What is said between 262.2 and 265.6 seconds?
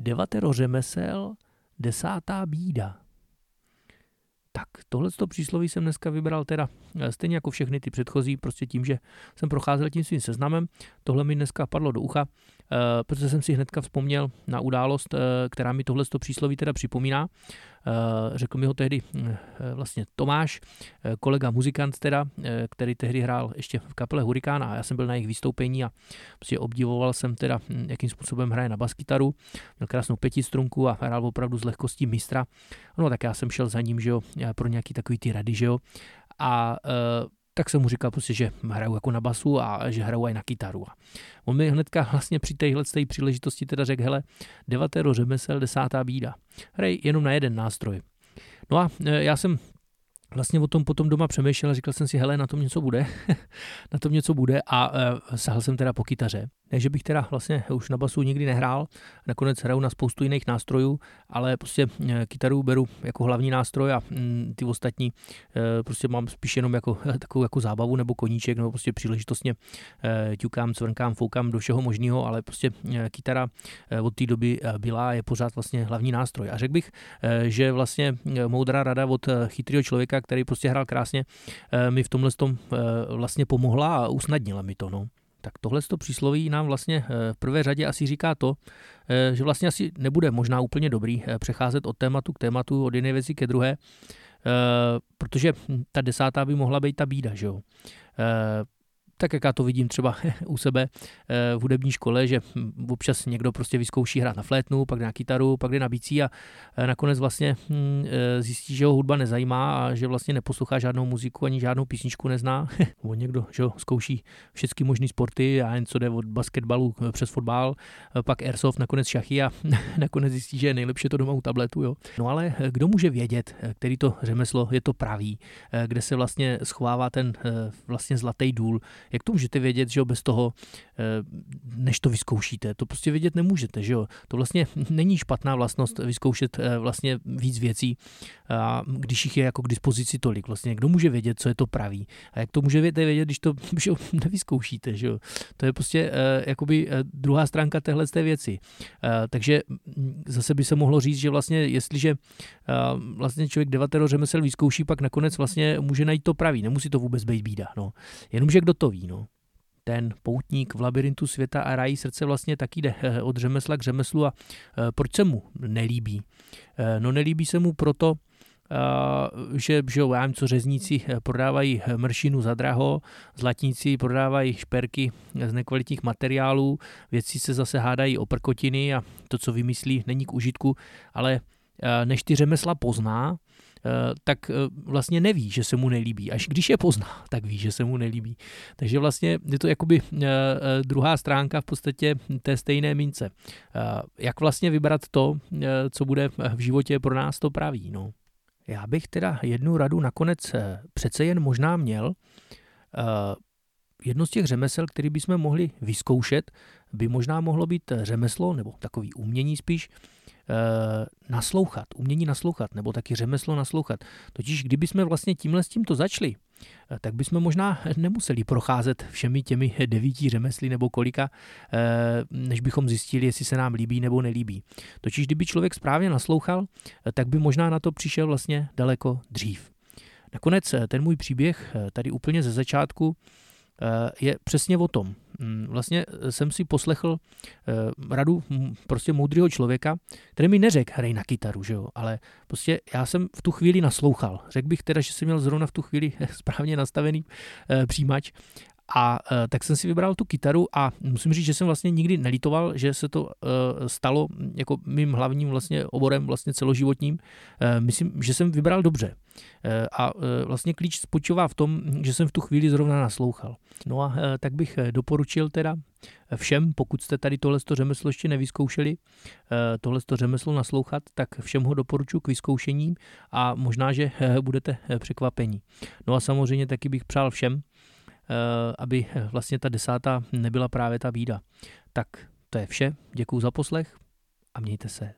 v tu chvíli zrovna naslouchal. No a uh, tak bych doporučil